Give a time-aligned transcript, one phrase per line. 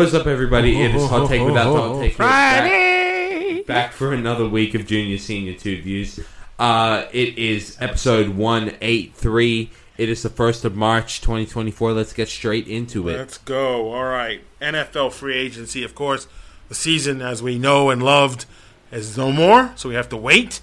[0.00, 0.80] What's up, everybody?
[0.80, 2.14] It is Hot Take Without Hot Take.
[2.14, 3.56] Friday.
[3.56, 6.18] Back, back for another week of Junior Senior Two Views.
[6.58, 9.70] Uh, it is episode 183.
[9.98, 11.92] It is the 1st of March, 2024.
[11.92, 13.18] Let's get straight into it.
[13.18, 13.92] Let's go.
[13.92, 14.40] All right.
[14.62, 16.26] NFL free agency, of course.
[16.70, 18.46] The season, as we know and loved,
[18.90, 20.62] is no more, so we have to wait.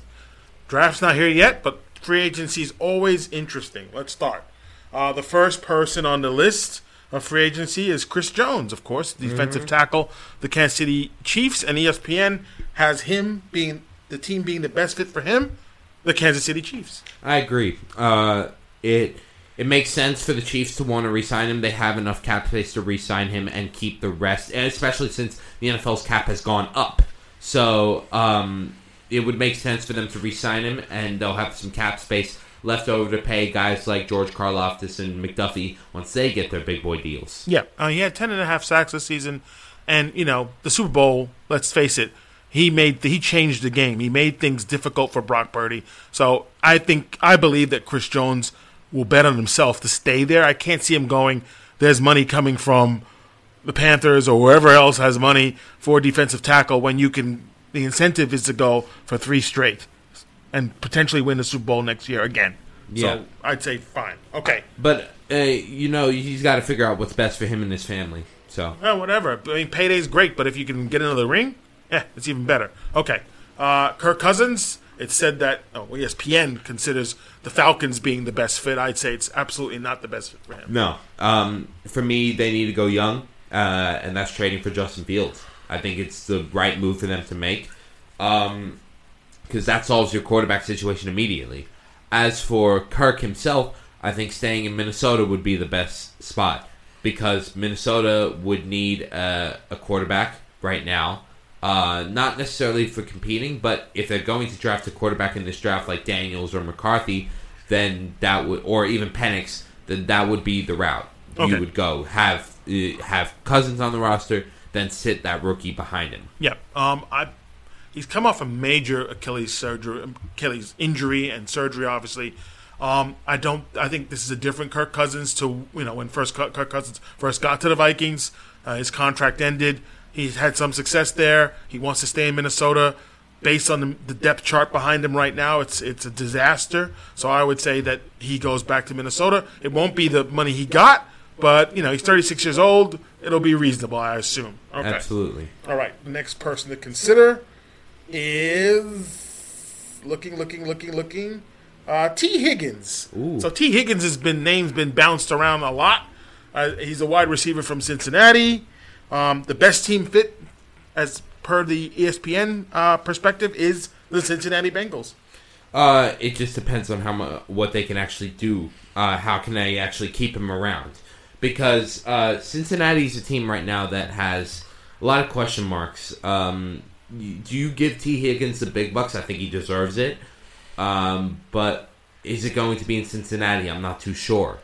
[0.68, 3.90] Draft's not here yet, but free agency is always interesting.
[3.94, 4.46] Let's start.
[4.92, 9.14] Uh, the first person on the list of free agency is Chris Jones, of course,
[9.14, 10.10] defensive tackle,
[10.42, 12.42] the Kansas City Chiefs, and ESPN
[12.74, 15.58] has him being the team being the best fit for him,
[16.04, 17.04] the Kansas City Chiefs.
[17.24, 17.80] I agree.
[17.98, 18.50] Uh,
[18.84, 19.18] it
[19.58, 21.62] it makes sense for the Chiefs to want to re-sign him.
[21.62, 25.42] They have enough cap space to re-sign him and keep the rest, and especially since
[25.60, 27.02] the NFL's cap has gone up.
[27.40, 28.76] So um,
[29.10, 32.40] it would make sense for them to re-sign him, and they'll have some cap space
[32.68, 36.84] left over to pay guys like George Karlaftis and McDuffie once they get their big
[36.84, 37.46] boy deals.
[37.48, 39.42] Yeah, uh, he had ten and a half sacks this season,
[39.88, 41.30] and you know the Super Bowl.
[41.50, 42.12] Let's face it,
[42.50, 44.00] he made the, he changed the game.
[44.00, 45.84] He made things difficult for Brock Purdy.
[46.12, 48.52] So I think I believe that Chris Jones
[48.92, 50.44] will bet on himself to stay there.
[50.44, 51.44] I can't see him going.
[51.80, 53.02] There's money coming from
[53.64, 57.48] the Panthers or wherever else has money for defensive tackle when you can.
[57.72, 59.88] The incentive is to go for three straight
[60.54, 62.58] and potentially win the Super Bowl next year again.
[62.92, 63.16] Yeah.
[63.16, 64.16] So I'd say fine.
[64.34, 64.64] Okay.
[64.78, 67.86] But uh, you know, he's got to figure out what's best for him and his
[67.86, 68.24] family.
[68.48, 69.40] So Oh, whatever.
[69.46, 71.56] I mean, payday's great, but if you can get into the ring,
[71.92, 72.72] yeah, it's even better.
[72.96, 73.22] Okay.
[73.58, 78.78] Uh, Kirk Cousins, it said that oh, ESPN considers the Falcons being the best fit.
[78.78, 80.72] I'd say it's absolutely not the best fit for him.
[80.74, 80.96] No.
[81.20, 83.56] Um, for me, they need to go young, uh,
[84.02, 85.44] and that's trading for Justin Fields.
[85.70, 87.70] I think it's the right move for them to make
[89.48, 91.68] because that solves your quarterback situation immediately.
[92.12, 96.70] As for Kirk himself, I think staying in Minnesota would be the best spot
[97.04, 101.24] because Minnesota would need a, a quarterback right now.
[101.64, 105.60] Uh, not necessarily for competing, but if they're going to draft a quarterback in this
[105.60, 107.30] draft like Daniels or McCarthy,
[107.68, 111.54] then that would, or even Penix, then that would be the route Okay.
[111.54, 112.04] you would go.
[112.04, 116.30] Have uh, have Cousins on the roster, then sit that rookie behind him.
[116.40, 116.54] Yeah.
[116.76, 117.30] Um, I
[117.98, 121.86] he's come off a major Achilles surgery, Achilles injury and surgery.
[121.86, 122.36] Obviously,
[122.80, 123.66] um, I don't.
[123.78, 127.02] I think this is a different Kirk Cousins to you know when first Kirk Cousins
[127.18, 128.32] first got to the Vikings.
[128.66, 129.82] Uh, his contract ended.
[130.12, 131.54] He's had some success there.
[131.68, 132.96] He wants to stay in Minnesota.
[133.40, 136.94] Based on the, the depth chart behind him right now, it's it's a disaster.
[137.16, 139.46] So I would say that he goes back to Minnesota.
[139.62, 141.08] It won't be the money he got,
[141.40, 143.00] but you know he's 36 years old.
[143.24, 144.60] It'll be reasonable, I assume.
[144.74, 144.88] Okay.
[144.88, 145.50] Absolutely.
[145.68, 147.44] All right, next person to consider
[148.10, 151.42] is looking, looking, looking, looking.
[151.88, 153.10] Uh, Tee Higgins.
[153.18, 153.40] Ooh.
[153.40, 156.04] So Tee Higgins has been names been bounced around a lot.
[156.54, 158.66] Uh, he's a wide receiver from Cincinnati.
[159.12, 160.42] Um, the best team fit,
[160.96, 165.14] as per the ESPN uh, perspective, is the Cincinnati Bengals.
[165.74, 168.70] Uh, it just depends on how mu- what they can actually do.
[168.96, 170.92] Uh, how can they actually keep him around?
[171.40, 174.66] Because uh, Cincinnati's a team right now that has
[175.02, 176.16] a lot of question marks.
[176.24, 179.16] Um, do you give Tee Higgins the big bucks?
[179.16, 180.18] I think he deserves it.
[180.78, 181.90] Um, but
[182.24, 183.70] is it going to be in Cincinnati?
[183.70, 184.60] I'm not too sure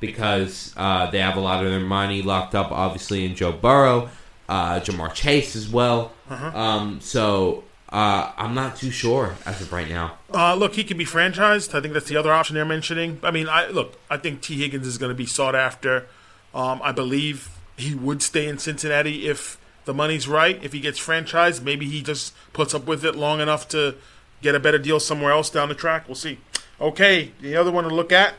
[0.00, 4.08] because uh, they have a lot of their money locked up, obviously in Joe Burrow,
[4.48, 6.12] uh, Ja'Marr Chase as well.
[6.30, 10.16] Um, so uh, I'm not too sure as of right now.
[10.32, 11.74] Uh, look, he can be franchised.
[11.74, 13.20] I think that's the other option they're mentioning.
[13.22, 16.06] I mean, I look, I think Tee Higgins is going to be sought after.
[16.54, 20.62] Um, I believe he would stay in Cincinnati if the money's right.
[20.62, 23.96] If he gets franchised, maybe he just puts up with it long enough to
[24.40, 26.06] get a better deal somewhere else down the track.
[26.08, 26.38] We'll see.
[26.80, 28.34] Okay, the other one to look at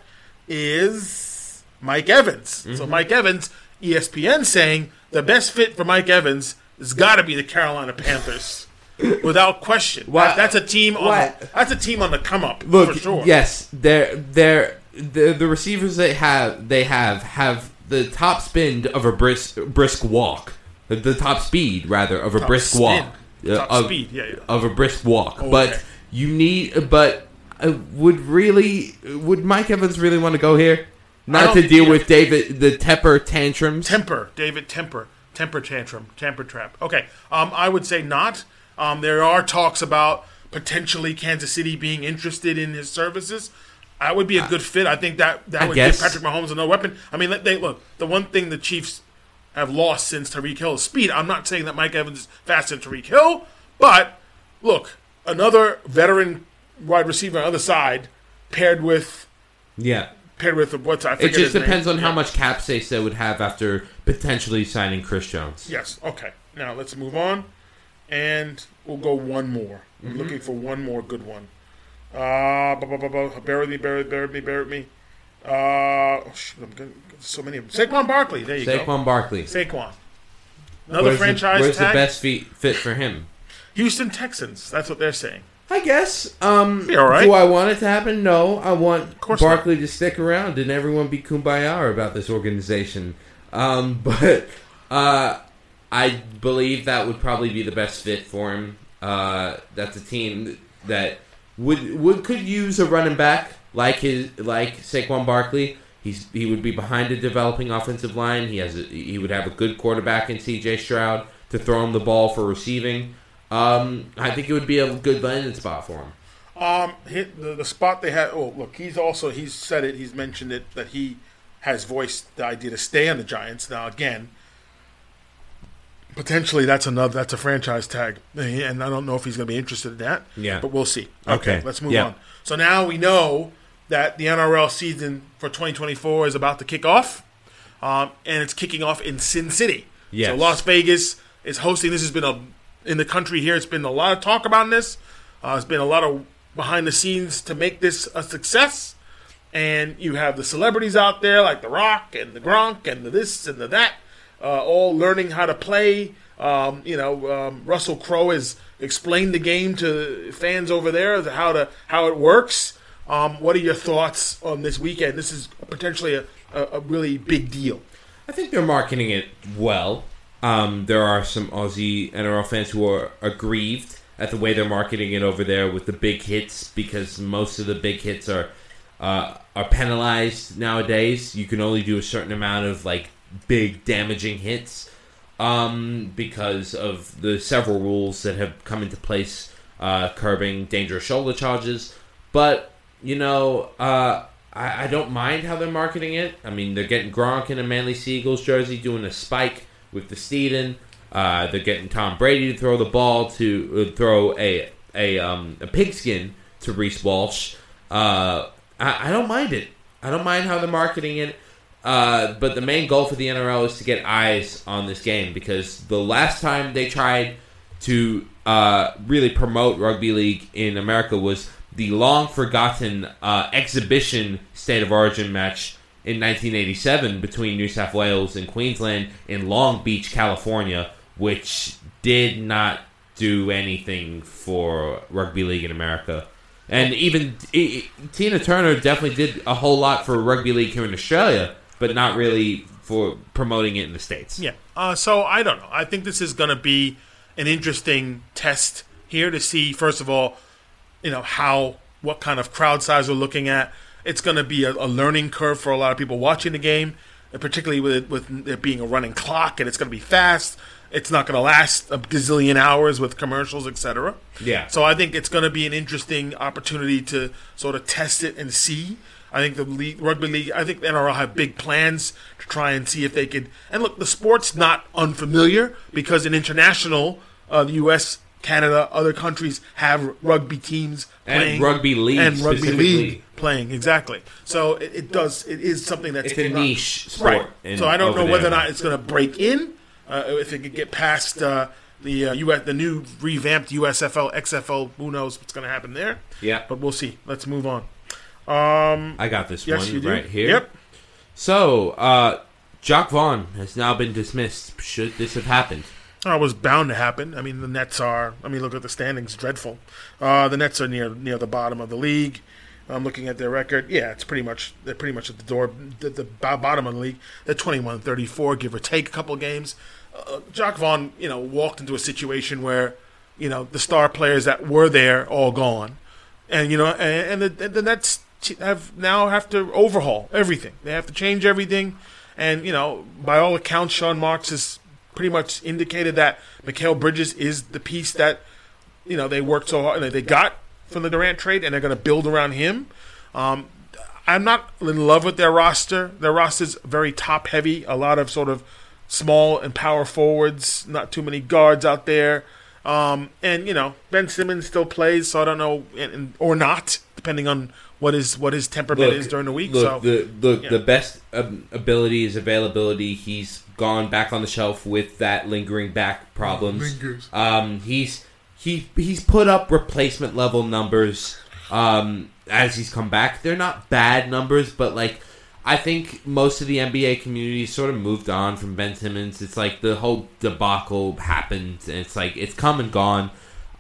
[0.48, 2.50] is Mike Evans.
[2.50, 2.90] So mm-hmm.
[2.90, 3.50] Mike Evans,
[3.82, 8.68] ESPN saying the best fit for Mike Evans has got to be the Carolina Panthers.
[9.24, 10.96] Without question, Why- That- that's a team.
[10.98, 13.24] On why- the, that's a team on the come up Look, for sure.
[13.26, 19.04] yes, they're they're the the receivers they have they have have the top spin of
[19.06, 20.54] a brisk brisk walk,
[20.96, 22.82] the, top speed rather of a Top brisk spin.
[22.82, 23.16] walk,
[23.48, 24.36] Uh, Top of, speed, yeah, yeah.
[24.48, 25.40] of a brisk walk.
[25.40, 25.50] okay.
[25.50, 27.28] But you need, but
[27.60, 30.88] uh, would really would Mike Evans really want to go here?
[31.26, 33.88] Not to deal with David the temper tantrums.
[33.88, 36.78] Temper, David Temper, temper tantrum, temper trap.
[36.82, 38.44] Okay, um, I would say not.
[38.78, 43.52] Um, there are talks about potentially Kansas City being interested in his services.
[44.00, 44.86] That would be a good fit.
[44.86, 46.02] I think that that I would guess.
[46.02, 46.98] give Patrick Mahomes another weapon.
[47.12, 47.82] I mean, they look.
[48.00, 49.02] The one thing the Chiefs
[49.54, 51.12] have lost since Tyreek Hill is speed.
[51.12, 53.46] I'm not saying that Mike Evans is faster than Tyreek Hill,
[53.80, 54.20] but
[54.62, 56.46] look, another veteran
[56.84, 58.08] wide receiver on the other side
[58.52, 59.28] paired with
[59.78, 61.64] yeah, paired with what's I It just his name.
[61.64, 65.68] depends on how much cap space they would have after potentially signing Chris Jones.
[65.70, 66.00] Yes.
[66.04, 66.32] Okay.
[66.56, 67.46] Now let's move on,
[68.10, 69.82] and we'll go one more.
[70.04, 70.18] I'm Mm-hmm.
[70.20, 71.48] looking for one more good one.
[72.14, 74.86] Uh, bu- bu- bu- bear with me, bear with, bear with me, bear with me.
[75.46, 77.88] Uh, oh, I'm gonna, so many of them.
[77.88, 78.44] Saquon Barkley.
[78.44, 78.80] There you go.
[78.80, 79.44] Saquon Barkley.
[79.44, 79.92] Saquon.
[80.88, 83.28] Another Where's, franchise the, where's the best fit, fit for him?
[83.74, 84.70] Houston Texans.
[84.70, 85.44] That's what they're saying.
[85.70, 86.36] I guess.
[86.42, 87.24] Um, Be all right.
[87.24, 88.22] Do I want it to happen?
[88.22, 88.60] No.
[88.60, 93.16] I want course Barkley to stick around and everyone be kumbaya about this organization.
[93.52, 94.48] Um, but
[94.92, 95.40] uh,
[95.92, 96.10] I
[96.42, 98.78] believe that would probably be the best fit for him.
[99.02, 101.20] Uh, that's a team that
[101.58, 105.78] would would could use a running back like his like Saquon Barkley.
[106.04, 108.48] He's he would be behind a developing offensive line.
[108.50, 110.78] He has a, he would have a good quarterback in C.J.
[110.78, 113.16] Stroud to throw him the ball for receiving.
[113.52, 116.12] Um, I think it would be a good landing spot for him.
[116.62, 118.32] Um, hit the, the spot they had.
[118.34, 119.96] Oh, look, he's also he's said it.
[119.96, 121.18] He's mentioned it that he
[121.62, 123.70] has voiced the idea to stay on the Giants.
[123.70, 124.30] Now again,
[126.16, 129.54] potentially that's another that's a franchise tag, and I don't know if he's going to
[129.54, 130.24] be interested in that.
[130.36, 130.60] Yeah.
[130.60, 131.08] but we'll see.
[131.28, 131.62] Okay.
[131.64, 132.06] let's move Yeah.
[132.08, 132.16] on.
[132.44, 133.52] So now we know
[133.90, 137.26] that the NRL season for 2024 is about to kick off,
[137.82, 139.88] um, and it's kicking off in Sin City.
[140.12, 140.30] Yes.
[140.30, 141.92] So Las Vegas is hosting.
[141.92, 142.40] This has been a
[142.86, 143.56] in the country here.
[143.56, 144.98] It's been a lot of talk about this.
[145.44, 146.26] Uh, there's been a lot of
[146.56, 148.96] behind the scenes to make this a success.
[149.54, 153.12] And you have the celebrities out there like The Rock and the Gronk and the
[153.12, 153.94] this and the that,
[154.42, 156.16] uh, all learning how to play.
[156.40, 161.54] Um, you know, um, Russell Crowe has explained the game to fans over there how
[161.54, 162.78] to how it works.
[163.08, 165.18] Um, what are your thoughts on this weekend?
[165.18, 167.82] This is potentially a, a, a really big deal.
[168.28, 169.26] I think they're marketing it
[169.58, 170.06] well.
[170.42, 175.14] Um, there are some Aussie NRL fans who are aggrieved at the way they're marketing
[175.14, 178.50] it over there with the big hits because most of the big hits are
[179.00, 181.36] uh, are penalized nowadays.
[181.36, 183.10] You can only do a certain amount of like
[183.48, 184.90] big damaging hits
[185.40, 191.34] um, because of the several rules that have come into place uh, curbing dangerous shoulder
[191.34, 191.96] charges.
[192.32, 192.73] But
[193.04, 196.36] you know, uh, I, I don't mind how they're marketing it.
[196.44, 200.10] I mean, they're getting Gronk in a Manly Sea Eagles jersey, doing a spike with
[200.10, 200.76] the Steeden.
[201.12, 205.58] Uh, they're getting Tom Brady to throw the ball to uh, throw a a um,
[205.62, 207.56] a pigskin to Reece Walsh.
[207.92, 209.68] Uh, I, I don't mind it.
[210.02, 211.36] I don't mind how they're marketing it.
[211.84, 215.34] Uh, but the main goal for the NRL is to get eyes on this game
[215.34, 217.36] because the last time they tried
[217.82, 224.84] to uh, really promote rugby league in America was the long forgotten uh, exhibition state
[224.84, 230.92] of origin match in 1987 between New South Wales and Queensland in Long Beach, California,
[231.18, 232.82] which did not
[233.16, 236.28] do anything for rugby league in America.
[236.70, 240.86] And even i i Tina Turner definitely did a whole lot for rugby league here
[240.86, 244.40] in Australia, but not really for promoting it in the states.
[244.40, 244.54] Yeah.
[244.76, 245.70] Uh, so I don't know.
[245.72, 246.98] I think this is going to be
[247.38, 250.38] an interesting test here to see, first of all,
[251.04, 253.72] you know how what kind of crowd size we're looking at.
[254.06, 256.60] It's going to be a, a learning curve for a lot of people watching the
[256.60, 256.96] game,
[257.32, 260.00] and particularly with it, with it being a running clock and it's going to be
[260.02, 260.58] fast.
[260.92, 264.14] It's not going to last a gazillion hours with commercials, etc.
[264.40, 264.68] Yeah.
[264.68, 268.38] So I think it's going to be an interesting opportunity to sort of test it
[268.38, 268.98] and see.
[269.32, 272.74] I think the league, rugby league, I think the NRL have big plans to try
[272.74, 273.50] and see if they could.
[273.72, 277.18] And look, the sport's not unfamiliar because in international,
[277.50, 283.24] uh, the U.S., Canada, other countries have rugby teams And rugby league and rugby league
[283.36, 284.22] playing exactly.
[284.46, 285.48] So it, it does.
[285.48, 287.80] It is something that's It's a niche sport right?
[287.80, 289.74] so I don't know whether or not it's going to break in.
[290.08, 291.70] Uh, if it could get past uh,
[292.02, 296.20] the uh, US, the new revamped USFL, XFL, who knows what's going to happen there?
[296.42, 296.64] Yeah.
[296.68, 297.18] But we'll see.
[297.26, 297.84] Let's move on.
[298.46, 300.10] Um, I got this yes, one do.
[300.10, 300.50] right here.
[300.50, 300.76] Yep.
[301.36, 302.42] So, uh,
[302.82, 304.80] Jacque Vaughn has now been dismissed.
[304.82, 305.86] Should this have happened?
[306.26, 307.36] Uh, it was bound to happen.
[307.36, 308.34] I mean, the Nets are.
[308.44, 309.78] I mean, look at the standings; dreadful.
[310.22, 312.42] Uh, the Nets are near near the bottom of the league.
[312.90, 313.90] I'm looking at their record.
[313.90, 317.00] Yeah, it's pretty much they're pretty much at the door, the, the bottom of the
[317.00, 317.18] league.
[317.46, 319.76] They're 21 34, give or take a couple games.
[320.16, 322.96] Uh, Jacque Vaughn, you know, walked into a situation where,
[323.38, 325.98] you know, the star players that were there all gone,
[326.50, 328.20] and you know, and, and the, the Nets
[328.60, 330.74] have now have to overhaul everything.
[330.84, 331.98] They have to change everything,
[332.38, 334.80] and you know, by all accounts, Sean Marks has
[335.16, 338.42] pretty much indicated that Mikal Bridges is the piece that
[339.06, 341.96] you know they worked so hard they got from the Durant trade, and they're going
[341.96, 342.88] to build around him.
[343.34, 343.68] Um,
[344.26, 346.12] I'm not in love with their roster.
[346.20, 347.84] Their roster is very top heavy.
[347.86, 348.64] A lot of sort of
[349.08, 350.88] small and power forwards.
[350.88, 352.46] Not too many guards out there.
[352.86, 356.56] Um, and you know Ben Simmons still plays, so I don't know, and, and, or
[356.56, 357.72] not, depending on
[358.04, 359.74] what his what his temperament is during the week.
[359.74, 360.70] so Look, the the, yeah.
[360.70, 363.14] the best ability is availability.
[363.14, 366.84] He's gone back on the shelf with that lingering back problems.
[367.32, 368.26] Um, he's
[368.58, 371.38] he he's put up replacement level numbers.
[371.72, 375.22] Um, as he's come back, they're not bad numbers, but like.
[375.66, 379.42] I think most of the NBA community sort of moved on from Ben Simmons.
[379.42, 383.32] It's like the whole debacle happened, and it's like it's come and gone.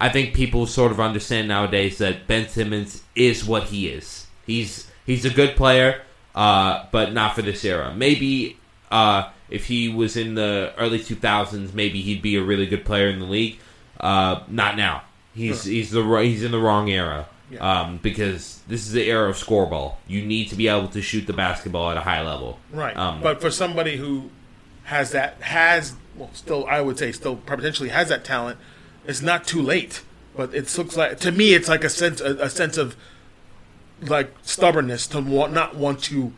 [0.04, 4.28] I think people sort of understand nowadays that Ben Simmons is what he is.
[4.46, 6.02] He's he's a good player,
[6.36, 7.94] uh, but not for this era.
[7.96, 8.58] Maybe
[8.92, 13.08] uh, if he was in the early 2000s, maybe he'd be a really good player
[13.08, 13.60] in the league.
[13.98, 15.04] Uh, not now.
[15.34, 17.30] He's he's the he's in the wrong era.
[17.50, 17.60] Yeah.
[17.60, 19.96] Um, because this is the era of scoreball.
[20.06, 22.60] You need to be able to shoot the basketball at a high level.
[22.74, 22.98] Right.
[22.98, 24.32] Um, but for somebody who
[24.84, 28.60] has that has well still I would say still potentially has that talent,
[29.06, 30.04] it's not too late.
[30.36, 32.96] But it looks like to me it's like a sense a, a sense of
[34.02, 36.34] like stubbornness to want not want to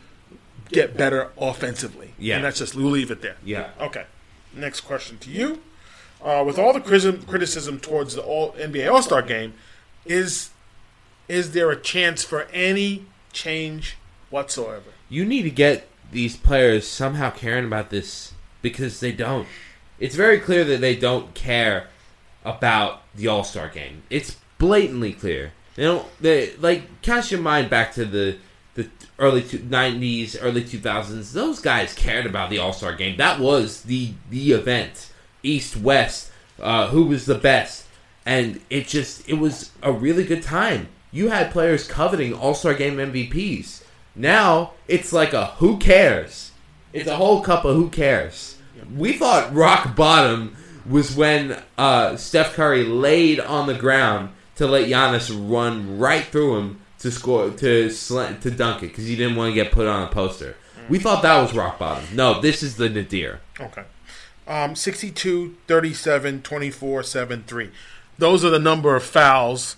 [0.69, 2.13] get better offensively.
[2.19, 2.35] Yeah.
[2.35, 3.37] And that's just we'll leave it there.
[3.43, 3.69] Yeah.
[3.79, 4.05] Okay.
[4.53, 5.61] Next question to you.
[6.21, 9.53] Uh, with all the criticism, criticism towards the all NBA All Star game,
[10.05, 10.49] is
[11.27, 13.97] is there a chance for any change
[14.29, 14.91] whatsoever?
[15.09, 19.47] you need to get these players somehow caring about this because they don't.
[19.99, 21.87] It's very clear that they don't care
[22.45, 24.03] about the All Star game.
[24.09, 25.51] It's blatantly clear.
[25.75, 26.07] They don't.
[26.21, 28.37] They like cast your mind back to the
[28.75, 31.33] the early nineties, early two thousands.
[31.33, 33.17] Those guys cared about the All Star game.
[33.17, 35.11] That was the the event.
[35.43, 37.85] East West, uh, who was the best,
[38.25, 40.87] and it just it was a really good time.
[41.11, 43.83] You had players coveting All Star game MVPs.
[44.15, 46.51] Now it's like a who cares.
[46.93, 48.57] It's a whole cup of who cares.
[48.95, 50.55] We thought rock bottom
[50.87, 56.57] was when uh, Steph Curry laid on the ground to let Giannis run right through
[56.57, 59.87] him to score to slant, to dunk it because he didn't want to get put
[59.87, 60.55] on a poster.
[60.87, 62.03] We thought that was rock bottom.
[62.13, 63.41] No, this is the nadir.
[63.59, 63.83] Okay.
[64.47, 67.71] Um, 62, 37, 24, 7, 3.
[68.17, 69.75] Those are the number of fouls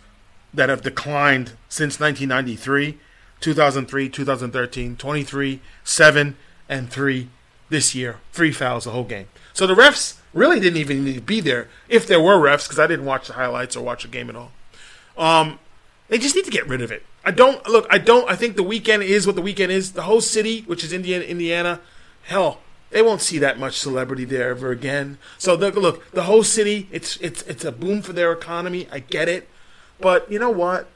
[0.54, 2.98] that have declined since 1993,
[3.40, 6.36] 2003, 2013, 23, 7,
[6.68, 7.30] and 3
[7.70, 8.20] this year.
[8.34, 9.28] Three fouls the whole game.
[9.54, 12.80] So the refs really didn't even need to be there if there were refs, because
[12.80, 14.52] I didn't watch the highlights or watch the game at all.
[15.18, 15.60] Um,
[16.08, 17.04] they just need to get rid of it.
[17.26, 17.86] I don't look.
[17.90, 18.30] I don't.
[18.30, 19.94] I think the weekend is what the weekend is.
[19.94, 21.82] The whole city, which is Indiana, Indiana,
[22.24, 25.18] hell, they won't see that much celebrity there ever again.
[25.38, 28.88] So the, look, the whole city, it's it's it's a boom for their economy.
[28.92, 29.50] I get it,
[30.00, 30.88] but you know what?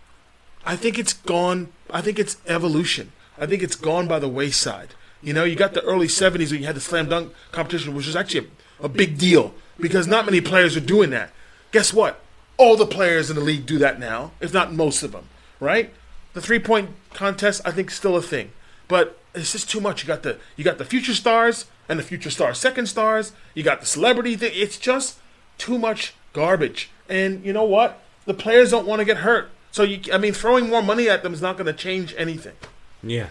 [0.66, 1.74] I think it's gone.
[1.90, 3.12] I think it's evolution.
[3.38, 4.90] I think it's gone by the wayside.
[5.22, 8.08] You know, you got the early '70s when you had the slam dunk competition, which
[8.08, 8.50] was actually
[8.82, 11.32] a, big deal because not many players are doing that.
[11.72, 12.22] Guess what?
[12.58, 15.26] All the players in the league do that now, if not most of them.
[15.60, 15.94] Right?
[16.34, 18.52] The three point contest, I think, is still a thing,
[18.88, 20.04] but it's just too much.
[20.04, 23.34] You got the you got the future stars and the future stars second stars.
[23.54, 24.52] You got the celebrity thing.
[24.54, 25.18] It's just
[25.58, 26.90] too much garbage.
[27.10, 28.02] And you know what?
[28.26, 29.52] The players don't want to get hurt.
[29.72, 32.56] So you, I mean, throwing more money at them is not going to change anything.
[33.04, 33.28] Yeah,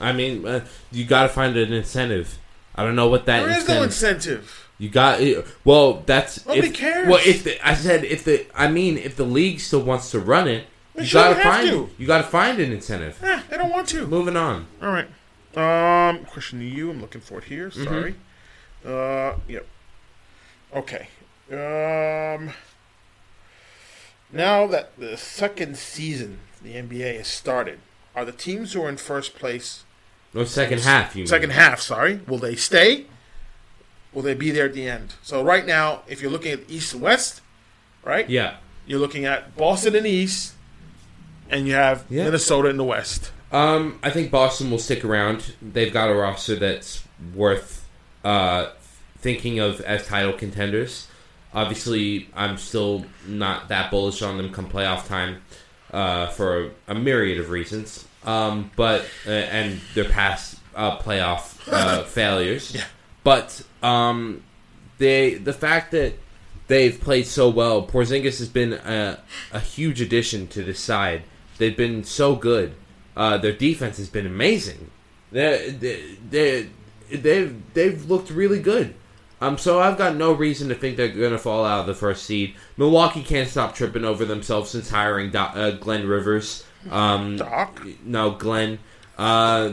[0.00, 2.38] I mean, uh, you got to find an incentive.
[2.74, 3.76] I don't know what that There is incentive.
[3.76, 4.68] no incentive.
[4.82, 5.46] You got it.
[5.64, 6.02] well.
[6.06, 7.06] That's Nobody if, cares.
[7.06, 10.18] Well, if the, I said if the I mean if the league still wants to
[10.18, 11.90] run it, They you gotta find to.
[11.98, 13.22] you gotta find an incentive.
[13.22, 14.08] Eh, they don't want to.
[14.08, 14.66] Moving on.
[14.82, 15.06] All right.
[15.54, 16.90] Um, question to you.
[16.90, 17.70] I'm looking for it here.
[17.70, 17.84] Mm-hmm.
[17.84, 18.14] Sorry.
[18.84, 19.66] Uh, yep.
[20.74, 21.06] Okay.
[21.48, 22.50] Um,
[24.32, 27.78] now that the second season the NBA has started,
[28.16, 29.84] are the teams who are in first place
[30.34, 31.14] No second half.
[31.14, 31.58] You second mean.
[31.58, 31.80] half?
[31.80, 33.06] Sorry, will they stay?
[34.12, 35.14] Will they be there at the end?
[35.22, 37.40] So right now, if you're looking at East and West,
[38.04, 38.28] right?
[38.28, 38.56] Yeah.
[38.86, 40.54] You're looking at Boston in the East,
[41.48, 42.24] and you have Yeah.
[42.24, 43.30] Minnesota in the West.
[43.52, 45.54] Um, I think Boston will stick around.
[45.60, 47.04] They've got a roster that's
[47.34, 47.86] worth
[48.24, 48.70] uh,
[49.18, 51.08] thinking of as title contenders.
[51.54, 55.42] Obviously, I'm still not that bullish on them come playoff time
[55.92, 58.06] uh, for a, myriad of reasons.
[58.24, 62.74] Um, but uh, and their past uh, playoff uh, failures.
[62.74, 62.84] Yeah.
[63.24, 64.42] But um,
[64.98, 66.14] they the fact that
[66.66, 69.18] they've played so well, Porzingis has been a,
[69.52, 71.22] a huge addition to this side.
[71.58, 72.74] They've been so good.
[73.16, 74.90] Uh, their defense has been amazing.
[75.30, 76.68] They they they
[77.10, 78.94] they've they've looked really good.
[79.40, 81.94] Um, so I've got no reason to think they're going to fall out of the
[81.94, 82.54] first seed.
[82.76, 86.64] Milwaukee can't stop tripping over themselves since hiring Do- uh, Glenn Rivers.
[86.88, 87.84] Um, Doc?
[88.04, 88.78] no, Glenn.
[89.18, 89.72] Uh,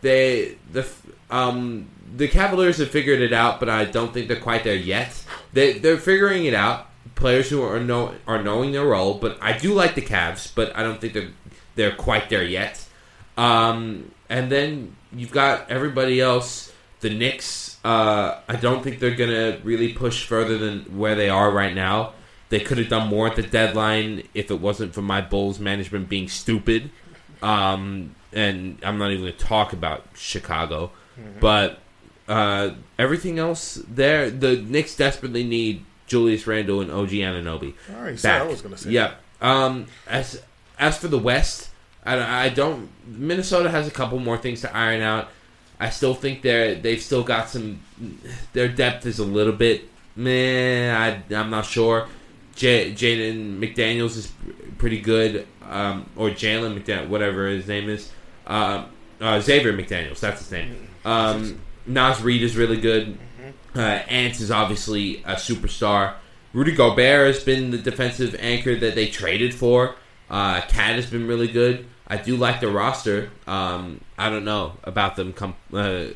[0.00, 0.86] they the
[1.28, 5.24] um the Cavaliers have figured it out, but I don't think they're quite there yet.
[5.52, 6.86] They they're figuring it out.
[7.14, 9.14] players who are know are knowing their role.
[9.14, 11.30] But I do like the Cavs, but I don't think they're
[11.74, 12.84] they're quite there yet.
[13.36, 16.72] Um, and then you've got everybody else.
[17.00, 17.78] The Knicks.
[17.84, 22.12] Uh, I don't think they're gonna really push further than where they are right now.
[22.50, 26.08] They could have done more at the deadline if it wasn't for my Bulls management
[26.08, 26.90] being stupid.
[27.42, 30.90] Um, and I'm not even going to talk about Chicago,
[31.40, 31.78] but
[32.30, 37.74] uh, everything else there, the Knicks desperately need Julius Randle and OG Anunoby.
[37.92, 38.90] All right, so I was going to say.
[38.90, 39.14] Yeah.
[39.40, 40.40] Um, as
[40.78, 41.70] as for the West,
[42.04, 42.88] I, I don't.
[43.04, 45.28] Minnesota has a couple more things to iron out.
[45.80, 47.80] I still think they're they've still got some.
[48.52, 50.94] Their depth is a little bit meh.
[50.94, 52.06] I I'm not sure.
[52.54, 54.32] J- Jaden McDaniels is
[54.78, 58.12] pretty good, um, or Jalen McDaniel, whatever his name is.
[58.46, 58.86] Um,
[59.20, 60.88] uh, Xavier McDaniels, that's his name.
[61.04, 63.18] Um, Naz Reid is really good.
[63.74, 66.14] Uh, Ants is obviously a superstar.
[66.52, 69.94] Rudy Gobert has been the defensive anchor that they traded for.
[70.28, 71.86] Uh, KAT has been really good.
[72.06, 73.30] I do like the roster.
[73.46, 75.32] Um, I don't know about them.
[75.32, 76.06] Com- uh,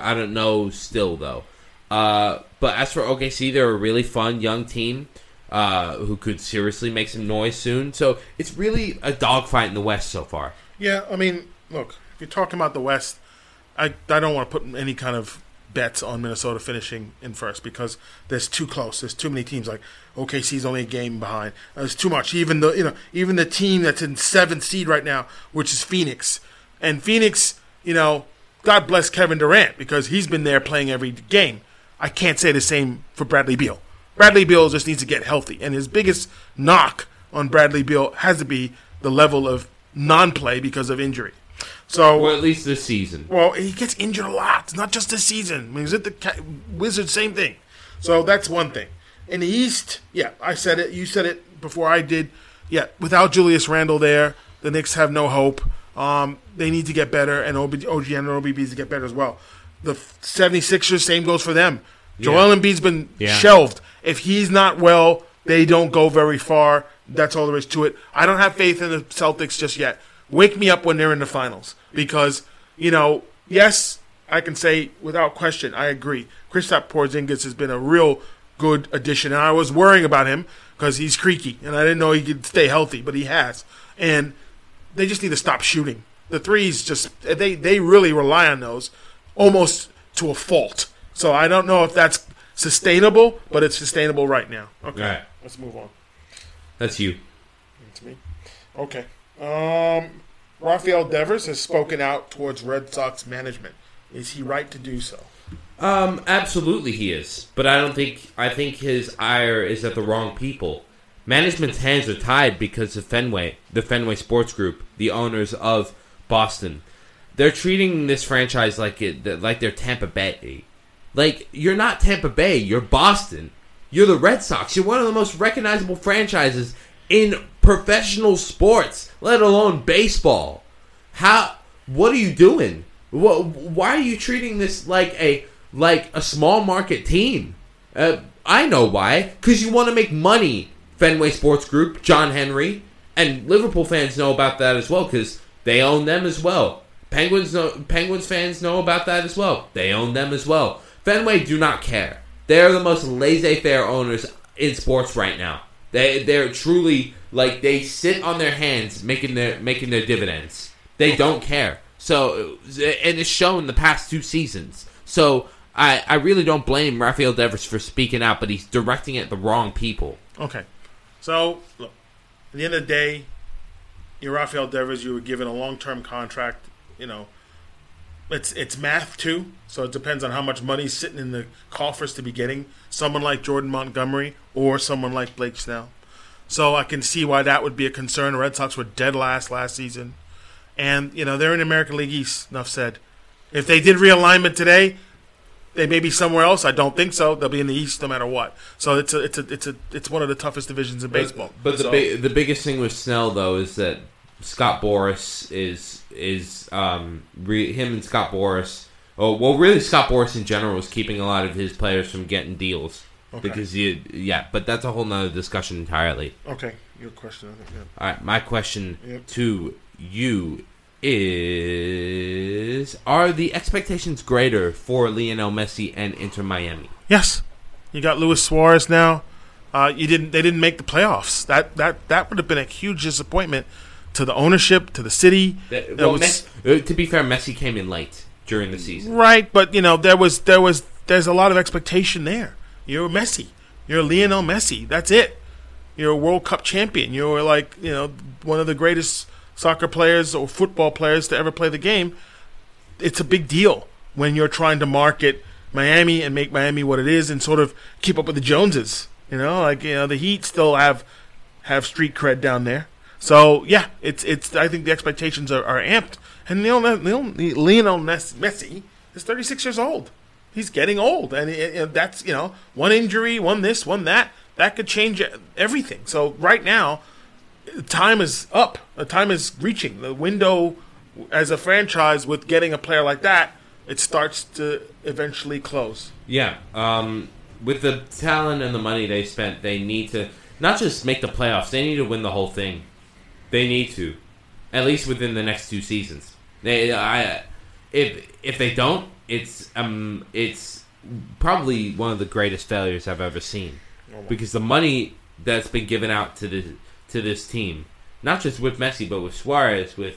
[0.00, 1.44] I don't know still though.
[1.90, 5.08] Uh, but as for OKC, they're a really fun young team
[5.50, 7.92] uh, who could seriously make some noise soon.
[7.92, 10.54] So it's really a dogfight in the West so far.
[10.78, 13.18] Yeah, I mean, look, if you're talking about the West,
[13.76, 15.42] I I don't want to put any kind of
[15.74, 19.00] bets on Minnesota finishing in first because there's too close.
[19.00, 19.66] There's too many teams.
[19.66, 19.80] Like
[20.16, 21.52] OKC's only a game behind.
[21.76, 22.32] Uh, there's too much.
[22.32, 25.82] Even the you know even the team that's in seventh seed right now, which is
[25.82, 26.40] Phoenix,
[26.80, 28.24] and Phoenix, you know,
[28.62, 31.60] God bless Kevin Durant because he's been there playing every game.
[32.00, 33.80] I can't say the same for Bradley Beal.
[34.16, 38.38] Bradley Beal just needs to get healthy, and his biggest knock on Bradley Beal has
[38.38, 41.32] to be the level of non-play because of injury.
[41.86, 43.26] So, Or at least this season.
[43.28, 44.64] well, he gets injured a lot.
[44.64, 45.60] It's not just this season.
[45.60, 46.36] I mean, he's at the Ca-
[46.72, 47.56] Wizards, same thing.
[48.00, 48.88] So that's one thing.
[49.28, 50.90] In the East, yeah, I said it.
[50.92, 52.30] You said it before I did.
[52.68, 55.60] Yeah, without Julius Randle there, the Knicks have no hope.
[55.96, 59.04] Um, they need to get better, and OB, OG and OBB needs to get better
[59.04, 59.38] as well.
[59.82, 61.80] The 76ers, same goes for them.
[62.20, 63.34] Joel Embiid's been Yeah.
[63.36, 63.80] shelved.
[64.02, 66.86] If he's not well, they don't go very far.
[67.08, 67.96] That's all there is to it.
[68.14, 70.00] I don't have faith in the Celtics just yet.
[70.34, 72.42] Wake me up when they're in the finals because
[72.76, 76.26] you know, yes, I can say without question, I agree.
[76.50, 78.20] Kristaps Porzingis has been a real
[78.58, 82.10] good addition, and I was worrying about him because he's creaky, and I didn't know
[82.10, 83.64] he could stay healthy, but he has.
[83.96, 84.32] And
[84.96, 86.02] they just need to stop shooting.
[86.30, 88.90] The threes just they they really rely on those
[89.36, 90.90] almost to a fault.
[91.12, 94.68] So I don't know if that's sustainable, but it's sustainable right now.
[94.84, 95.22] Okay, Right.
[95.44, 95.90] let's move on.
[96.78, 97.18] That's you.
[97.88, 98.16] It's me.
[98.76, 99.04] Okay.
[99.40, 100.22] Um,
[100.60, 103.74] Rafael Devers has spoken out towards Red Sox management.
[104.12, 105.20] Is he right to do so?
[105.78, 107.48] Um, absolutely he is.
[107.54, 110.84] But I don't think I think his ire is at the wrong people.
[111.26, 115.94] Management's hands are tied because of Fenway, the Fenway Sports Group, the owners of
[116.28, 116.82] Boston.
[117.36, 120.64] They're treating this franchise like it like they're Tampa Bay.
[121.14, 123.50] Like you're not Tampa Bay, you're Boston.
[123.90, 124.74] You're the Red Sox.
[124.74, 126.74] You're one of the most recognizable franchises
[127.08, 130.62] in professional sports, let alone baseball.
[131.12, 131.56] How?
[131.86, 132.84] What are you doing?
[133.10, 137.56] What, why are you treating this like a like a small market team?
[137.96, 139.22] Uh, I know why.
[139.40, 140.70] Because you want to make money.
[140.96, 142.82] Fenway Sports Group, John Henry,
[143.16, 146.84] and Liverpool fans know about that as well because they own them as well.
[147.10, 149.68] Penguins know, Penguins fans know about that as well.
[149.72, 150.82] They own them as well.
[151.04, 152.22] Fenway do not care.
[152.46, 155.62] They're the most laissez-faire owners in sports right now.
[155.94, 160.72] They they're truly like they sit on their hands making their making their dividends.
[160.98, 161.78] They don't care.
[161.98, 164.86] So and it's shown the past two seasons.
[165.04, 169.20] So I I really don't blame Rafael Devers for speaking out, but he's directing it
[169.20, 170.18] at the wrong people.
[170.40, 170.64] Okay.
[171.20, 171.92] So, look,
[172.52, 173.26] at the end of the day,
[174.20, 175.04] you're Rafael Devers.
[175.04, 176.66] You were given a long term contract.
[176.98, 177.28] You know,
[178.34, 179.46] it's it's math too.
[179.68, 182.66] So it depends on how much money's sitting in the coffers to be getting.
[182.90, 185.88] Someone like Jordan Montgomery or someone like Blake Snell.
[186.46, 188.34] So I can see why that would be a concern.
[188.34, 190.14] The Red Sox were dead last last season.
[190.76, 192.98] And, you know, they're in American League East, enough said.
[193.52, 194.96] If they did realignment today,
[195.74, 196.64] they may be somewhere else.
[196.64, 197.34] I don't think so.
[197.34, 198.56] They'll be in the East no matter what.
[198.78, 201.50] So it's a, it's a, it's a, it's one of the toughest divisions in baseball.
[201.62, 203.98] But the So- big, the biggest thing with Snell though is that
[204.40, 208.86] Scott Boras is is um re, him and Scott Boras.
[209.16, 212.24] Oh well, really Scott Boras in general is keeping a lot of his players from
[212.26, 213.48] getting deals Okay.
[213.48, 214.46] because you yeah.
[214.52, 216.34] But that's a whole nother discussion entirely.
[216.46, 217.50] okay, your question.
[217.50, 217.84] I think, yeah.
[217.98, 219.26] All right, my question Yep.
[219.28, 220.64] to you
[221.74, 226.90] is: Are the expectations greater for Lionel Messi and Inter Miami?
[227.08, 227.42] Yes,
[227.92, 229.22] you got Luis Suarez now.
[229.72, 230.30] uh, you didn't.
[230.32, 231.44] They didn't make the playoffs.
[231.46, 233.66] That that that would have been a huge disappointment
[234.14, 235.56] to the ownership, to the city.
[235.70, 239.12] That- well, was- Mes- uh, to be fair, Messi came in late during the season.
[239.14, 242.54] Right, but you know there was there was there's a lot of expectation there.
[242.86, 243.48] You're Messi.
[243.86, 244.88] You're Lionel Messi.
[244.88, 245.38] That's it.
[245.96, 247.12] You're a World Cup champion.
[247.14, 251.50] You're like you know one of the greatest soccer players or football players to ever
[251.52, 252.16] play the game.
[252.98, 257.06] It's a big deal when you're trying to market Miami and make Miami what it
[257.08, 259.08] is and sort of keep up with the Joneses.
[259.30, 261.04] You know, like you know the Heat still have
[261.62, 262.88] have street cred down there.
[263.18, 264.54] So yeah, it's it's.
[264.54, 266.16] I think the expectations are, are amped.
[266.48, 268.82] And Lionel, Lionel, Messi
[269.14, 270.10] is 36 years old.
[270.52, 274.30] He's getting old, and that's you know one injury, one this, one that.
[274.56, 275.20] That could change
[275.56, 276.02] everything.
[276.04, 277.00] So right now,
[277.88, 278.78] time is up.
[278.94, 280.00] The time is reaching.
[280.00, 280.76] The window,
[281.32, 283.52] as a franchise, with getting a player like that,
[283.88, 286.12] it starts to eventually close.
[286.26, 287.28] Yeah, um,
[287.62, 290.28] with the talent and the money they spent, they need to
[290.60, 291.70] not just make the playoffs.
[291.70, 292.82] They need to win the whole thing.
[293.54, 294.06] They need to,
[294.72, 296.24] at least within the next two seasons.
[296.64, 297.44] They, I,
[297.92, 298.10] if
[298.42, 300.82] if they don't, it's um, it's
[301.38, 303.72] probably one of the greatest failures I've ever seen,
[304.28, 305.14] because the money
[305.48, 306.62] that's been given out to the
[307.12, 307.84] to this team,
[308.22, 310.16] not just with Messi, but with Suarez, with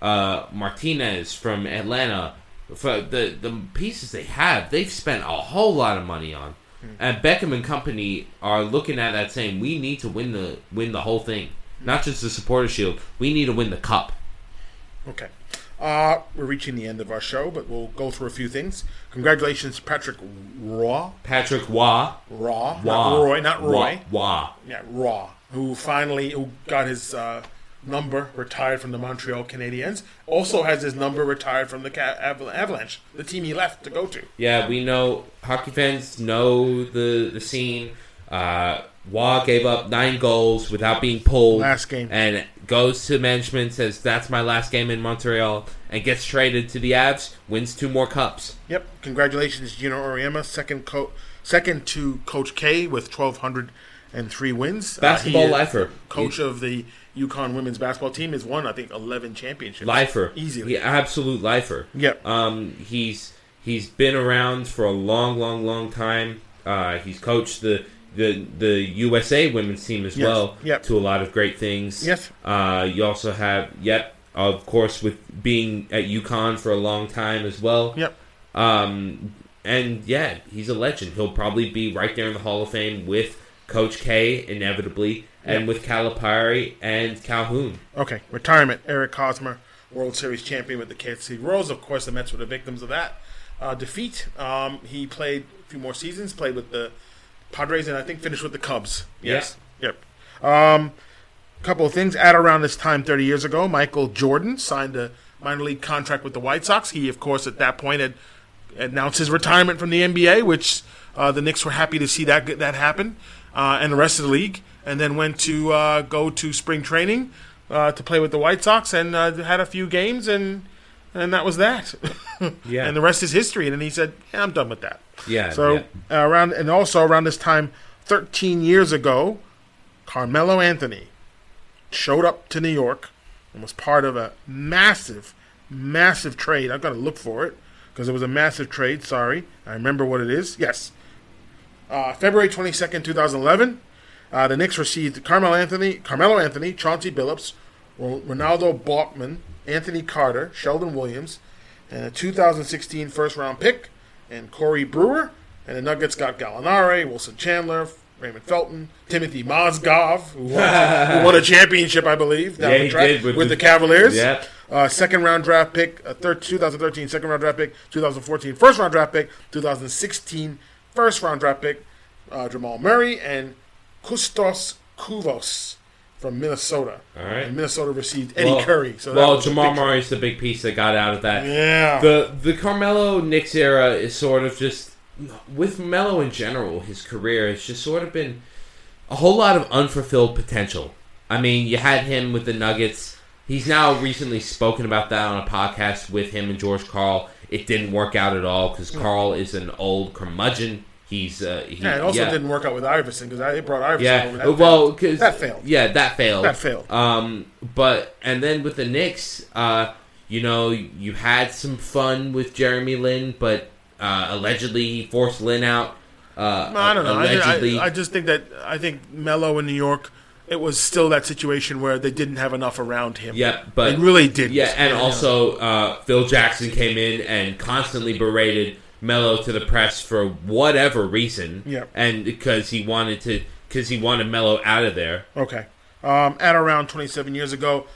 [0.00, 2.34] uh, Martinez from Atlanta,
[2.74, 6.54] for the the pieces they have, they've spent a whole lot of money on.
[6.98, 10.92] And Beckham and company are looking at that saying, we need to win the win
[10.92, 11.48] the whole thing,
[11.80, 13.00] not just the supporter shield.
[13.18, 14.12] We need to win the cup.
[15.08, 15.28] Okay.
[15.80, 18.82] Uh, we're reaching the end of our show, but we'll go through a few things.
[19.12, 20.16] Congratulations, Patrick
[20.60, 21.12] Raw.
[21.22, 22.80] Patrick Waugh, Raw.
[22.82, 24.00] Waugh, Not Roy, not Roy.
[24.10, 24.54] Waugh.
[24.66, 25.30] Yeah, Raw.
[25.52, 27.44] Who finally who got his uh,
[27.86, 30.02] number retired from the Montreal Canadiens.
[30.26, 34.24] Also has his number retired from the Avalanche, the team he left to go to.
[34.36, 37.92] Yeah, we know hockey fans know the the scene.
[38.30, 42.08] Uh, Waugh gave up nine goals without being pulled Last game.
[42.10, 46.78] and goes to management says that's my last game in Montreal and gets traded to
[46.78, 48.56] the Avs, wins two more cups.
[48.68, 48.86] Yep.
[49.00, 51.12] Congratulations, Geno Auriemma, second co-
[51.42, 53.72] second to Coach K with twelve hundred
[54.12, 54.98] and three wins.
[54.98, 55.90] Uh, Basketball he is lifer.
[56.10, 56.84] coach of the
[57.16, 59.86] UConn women's basketball team, has won I think eleven championships.
[59.88, 60.72] lifer, easily.
[60.72, 61.86] He, absolute lifer.
[61.94, 62.26] Yep.
[62.26, 63.32] Um, he's
[63.64, 66.42] he's been around for a long, long, long time.
[66.66, 70.26] Uh, he's coached the the the USA women's team as Yes.
[70.26, 70.82] well Yep.
[70.84, 72.06] to a lot of great things.
[72.06, 72.30] Yes.
[72.44, 77.44] Uh, you also have yep, of course, with being at UConn for a long time
[77.46, 77.94] as well.
[77.96, 78.14] Yep.
[78.54, 81.12] Um, and yeah, he's a legend.
[81.14, 85.60] He'll probably be right there in the Hall of Fame with Coach K, inevitably, and
[85.60, 85.68] Yep.
[85.68, 87.78] with Calipari and Calhoun.
[87.96, 88.80] Okay, retirement.
[88.86, 89.58] Eric Hosmer,
[89.92, 91.70] World Series champion with the Kansas City Royals.
[91.70, 93.20] Of course, the Mets were the victims of that
[93.60, 94.28] uh, defeat.
[94.38, 96.90] Um, he played a few more seasons, played with the
[97.52, 99.04] Padres, and I think finished with the Cubs.
[99.22, 99.56] Yes.
[99.80, 99.96] Yep.
[100.42, 100.92] Um,
[101.62, 102.14] couple of things.
[102.16, 106.32] At around this time, 30 years ago, Michael Jordan signed a minor league contract with
[106.34, 106.90] the White Sox.
[106.90, 108.14] He, of course, at that point had
[108.76, 110.82] announced his retirement from the NBA, which
[111.16, 113.16] uh, the Knicks were happy to see that that happen,
[113.54, 114.62] uh, and the rest of the league.
[114.86, 117.30] And then went to uh, go to spring training
[117.68, 120.64] uh, to play with the White Sox, and uh, had a few games, and
[121.18, 121.94] and that was that.
[122.64, 122.86] Yeah.
[122.86, 123.66] and the rest is history.
[123.66, 125.50] And then he said, yeah, "I'm done with that." Yeah.
[125.50, 125.82] So yeah.
[126.08, 127.72] uh, around and also around this time,
[128.04, 129.38] 13 years ago,
[130.06, 131.08] Carmelo Anthony
[131.90, 133.10] showed up to New York
[133.52, 135.34] and was part of a massive,
[135.68, 136.70] massive trade.
[136.70, 137.56] I've got to look for it
[137.92, 139.02] because it was a massive trade.
[139.02, 140.56] Sorry, I remember what it is.
[140.60, 140.92] Yes,
[141.90, 143.80] uh, February 22nd, 2011.
[144.30, 147.54] Uh, the Knicks received Carmelo Anthony, Carmelo Anthony, Chauncey Billups,
[147.98, 151.38] Renaldo Balkman, Anthony Carter, Sheldon Williams,
[151.90, 153.88] and a 2016 first round pick,
[154.30, 155.30] and Corey Brewer.
[155.66, 157.88] And the Nuggets got Gallinari, Wilson Chandler,
[158.20, 162.84] Raymond Felton, Timothy Mozgov, who won, who won a championship, I believe, down Yeah, the
[162.84, 164.16] he track did with, with the, the- Cavaliers.
[164.16, 164.46] Yep.
[164.70, 168.92] Uh, second round draft pick, a thir- 2013 second round draft pick, 2014 first round
[168.92, 170.58] draft pick, 2016
[170.94, 171.84] first round draft pick,
[172.30, 173.54] uh, Jamal Murray, and
[174.04, 175.76] Kosta Koufos
[176.18, 177.00] from Minnesota.
[177.16, 177.44] All right.
[177.44, 178.94] And Minnesota received Eddie Well- Curry.
[178.98, 181.44] So well, Jamal big- Murray's the big piece that got out of that.
[181.46, 182.00] Yeah.
[182.00, 184.90] The the Carmelo Knicks era is sort of just
[185.54, 186.80] with Melo in general.
[186.80, 188.42] His career has just sort of been
[189.10, 190.94] a whole lot of unfulfilled potential.
[191.30, 193.16] I mean, you had him with the Nuggets.
[193.46, 197.30] He's now recently spoken about that on a podcast with him and George Karl.
[197.50, 200.84] It didn't work out at all because Karl is an old curmudgeon.
[201.08, 202.30] He's uh, he, yeah, it also yeah.
[202.30, 204.36] didn't work out with Iverson because they brought Iverson Yeah, over.
[204.36, 205.62] That well, cause, That failed.
[205.64, 206.44] Yeah, that failed.
[206.44, 206.90] That failed.
[206.90, 209.94] Um, but and then with the Knicks, uh,
[210.28, 215.64] you know, you had some fun with Jeremy Lin, but uh, allegedly he forced Lin
[215.64, 215.96] out.
[216.36, 217.14] Uh, I don't know.
[217.14, 220.12] I, Allegedly, I, I just think that I think Melo in New York,
[220.46, 223.34] it was still that situation where they didn't have enough around him.
[223.34, 224.52] Yeah, but they really didn't.
[224.52, 230.00] Yeah, and also uh, Phil Jackson came in and constantly berated Melo to the press
[230.02, 231.62] for whatever reason.
[231.66, 231.84] Yeah.
[231.94, 235.26] and because he wanted to, because he wanted Melo out of there.
[235.36, 235.66] Okay.
[236.02, 237.86] Um, at around 27 years ago,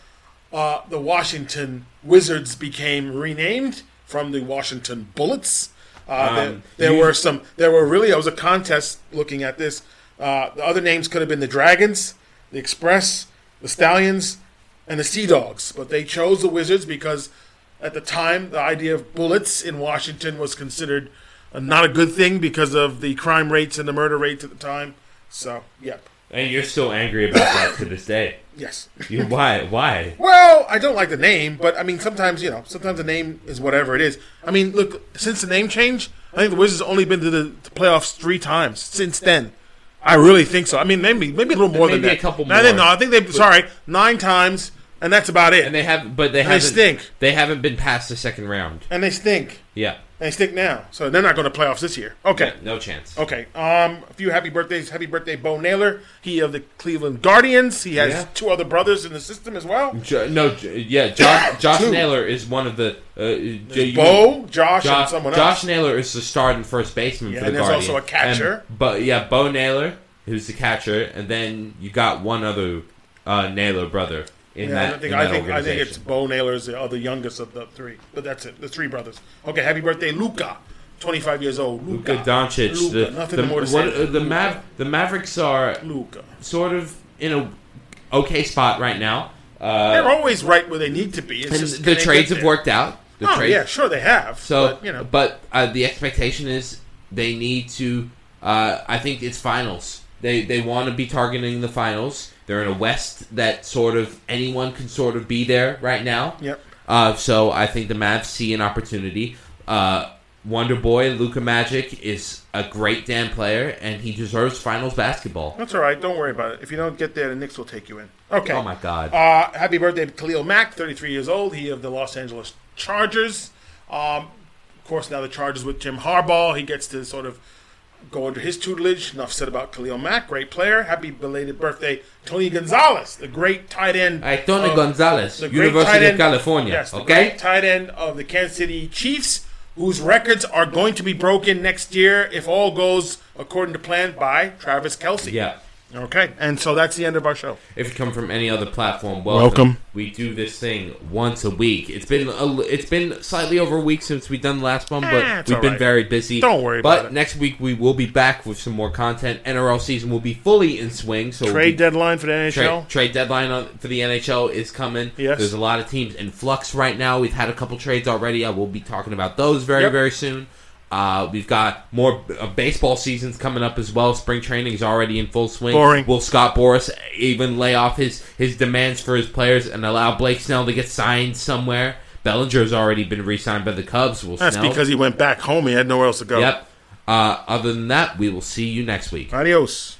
[0.52, 5.70] uh, the Washington Wizards became renamed from the Washington Bullets.
[6.08, 7.42] Uh, there Um, there you- were some.
[7.56, 8.10] There were really.
[8.10, 8.98] It was a contest.
[9.12, 9.82] Looking at this,
[10.20, 12.14] uh, the other names could have been the Dragons,
[12.50, 13.26] the Express,
[13.62, 14.36] the Stallions,
[14.88, 15.72] and the Sea Dogs.
[15.72, 17.28] But they chose the Wizards because,
[17.82, 21.10] at the time, the idea of bullets in Washington was considered
[21.54, 24.56] not a good thing because of the crime rates and the murder rates at the
[24.56, 24.94] time.
[25.28, 26.08] So, yep.
[26.30, 28.36] And you're still angry about that to this day.
[28.56, 28.88] Yes.
[29.10, 29.64] You, why?
[29.64, 30.14] Why?
[30.18, 33.40] Well, I don't like the name, but I mean, sometimes you know, sometimes the name
[33.46, 34.18] is whatever it is.
[34.44, 37.42] I mean, look, since the name change, I think the Wizards only been to the,
[37.62, 39.52] the playoffs three times since then.
[40.02, 40.78] I really think so.
[40.78, 42.18] I mean, maybe maybe a little more than Maybe that.
[42.18, 42.84] a couple No, I think- more.
[42.86, 43.26] No, I think they.
[43.30, 45.66] Sorry, nine times, and that's about it.
[45.66, 46.60] And they have, but they And they haven't.
[46.68, 47.10] stink.
[47.18, 48.86] They haven't been past the second round.
[48.90, 49.58] and they stink.
[49.74, 52.14] Yeah, And they stink now, so they're not going to playoffs this year.
[52.26, 52.52] Okay.
[52.62, 53.16] no chance.
[53.18, 53.46] Okay.
[53.54, 54.90] Um, a few happy birthdays.
[54.90, 56.00] Happy birthday, Bo Naylor.
[56.20, 57.82] He of the Cleveland Guardians.
[57.84, 58.26] He has Yeah.
[58.34, 59.94] two other brothers in the system as well.
[60.02, 62.96] Jo- no, J- yeah, Josh, Josh Naylor is one of the.
[63.16, 65.64] Uh, J- Bo, Josh, and Josh, someone Josh else.
[65.64, 67.88] Naylor is the starting first baseman Yeah, for and the there's Guardians.
[67.90, 68.64] also a catcher.
[68.68, 72.82] And, but yeah, Bo Naylor, who's the catcher, and then you got one other
[73.26, 74.94] uh, Naylor brother in Yeah, that.
[74.94, 77.66] I think in I think I think it's Bo Naylor's the other youngest of the
[77.66, 78.60] three, but that's it.
[78.60, 79.20] The three brothers.
[79.46, 80.56] Okay, happy birthday, Luka.
[81.00, 81.86] Twenty five years old.
[81.86, 82.12] Luca.
[82.12, 82.74] Luka Doncic.
[82.80, 84.02] Luka, the, nothing the, more to what, say.
[84.02, 86.22] uh, the, Mav, the Mavericks are Luka.
[86.40, 87.50] sort of in a
[88.12, 89.30] okay spot right now.
[89.58, 91.42] They're Uh, always right where they need to be.
[91.42, 92.98] It's and just the trades have worked out.
[93.18, 94.40] The Oh trades, yeah, sure they have.
[94.40, 96.80] So, but, you know, but uh, the expectation is
[97.12, 98.10] they need to.
[98.42, 100.02] Uh, I think it's finals.
[100.20, 102.32] They they want to be targeting the finals.
[102.52, 106.36] They're in a West that sort of anyone can sort of be there right now.
[106.42, 106.60] Yep.
[106.86, 109.36] Uh, so I think the Mavs see an opportunity.
[109.66, 110.10] Uh,
[110.44, 115.54] Wonder Boy Luka Magic is a great damn player, and he deserves finals basketball.
[115.56, 115.98] that's all right.
[115.98, 116.58] Don't worry about it.
[116.60, 118.10] If you don't get there, the Knicks will take you in.
[118.30, 118.52] Okay.
[118.52, 119.14] Oh my God!
[119.14, 121.54] Uh, happy birthday to Khalil Mack, 33 years old.
[121.54, 123.50] He of the Los Angeles Chargers.
[123.88, 124.28] Um,
[124.78, 126.54] of course, now the Chargers with Jim Harbaugh.
[126.54, 127.38] He gets to sort of
[128.10, 129.14] go under his tutelage.
[129.14, 130.28] Enough said about Khalil Mack.
[130.28, 130.84] Great player.
[130.84, 134.24] Happy belated birthday, Tony Gonzalez, the great tight end.
[134.24, 136.72] Hey, Tony of- Gonzalez, the great tight of end- California.
[136.72, 140.94] Yes, the okay, great tight end of the Kansas City Chiefs, whose records are going
[140.94, 145.32] to be broken next year if all goes according to plan by Travis Kelce.
[145.32, 145.56] yeah.
[145.94, 147.58] Okay, and so that's the end of our show.
[147.76, 149.42] If you come from any other platform, welcome.
[149.68, 149.76] Welcome.
[149.92, 151.90] We do this thing once a week.
[151.90, 155.02] It's been a, it's been slightly over a week since we've done the last one,
[155.02, 155.78] but Eh, we've all been right.
[155.78, 156.40] very busy.
[156.40, 157.12] Don't worry but about it.
[157.14, 159.42] next week we will be back with some more content.
[159.44, 161.30] NRL season will be fully in swing.
[161.30, 162.52] So we'll Trade be- deadline for the NHL.
[162.52, 165.10] Trade, trade deadline on, for the NHL is coming.
[165.18, 165.38] Yes.
[165.38, 167.20] There's a lot of teams in flux right now.
[167.20, 168.46] We've had a couple trades already.
[168.46, 169.92] I will be talking about those very, Yep.
[169.92, 170.46] very soon.
[170.92, 174.14] Uh, we've got more uh, baseball seasons coming up as well.
[174.14, 175.72] Spring training is already in full swing.
[175.72, 176.04] Boring.
[176.06, 180.40] Will Scott Boras even lay off his, his demands for his players and allow Blake
[180.40, 181.96] Snell to get signed somewhere?
[182.24, 184.22] Bellinger's already been re-signed by the Cubs.
[184.22, 184.68] Will That's Snell?
[184.68, 185.66] because he went back home.
[185.66, 186.40] He had nowhere else to go.
[186.40, 186.68] Yep.
[187.08, 189.32] Uh, other than that, we will see you next week.
[189.32, 189.96] Adios.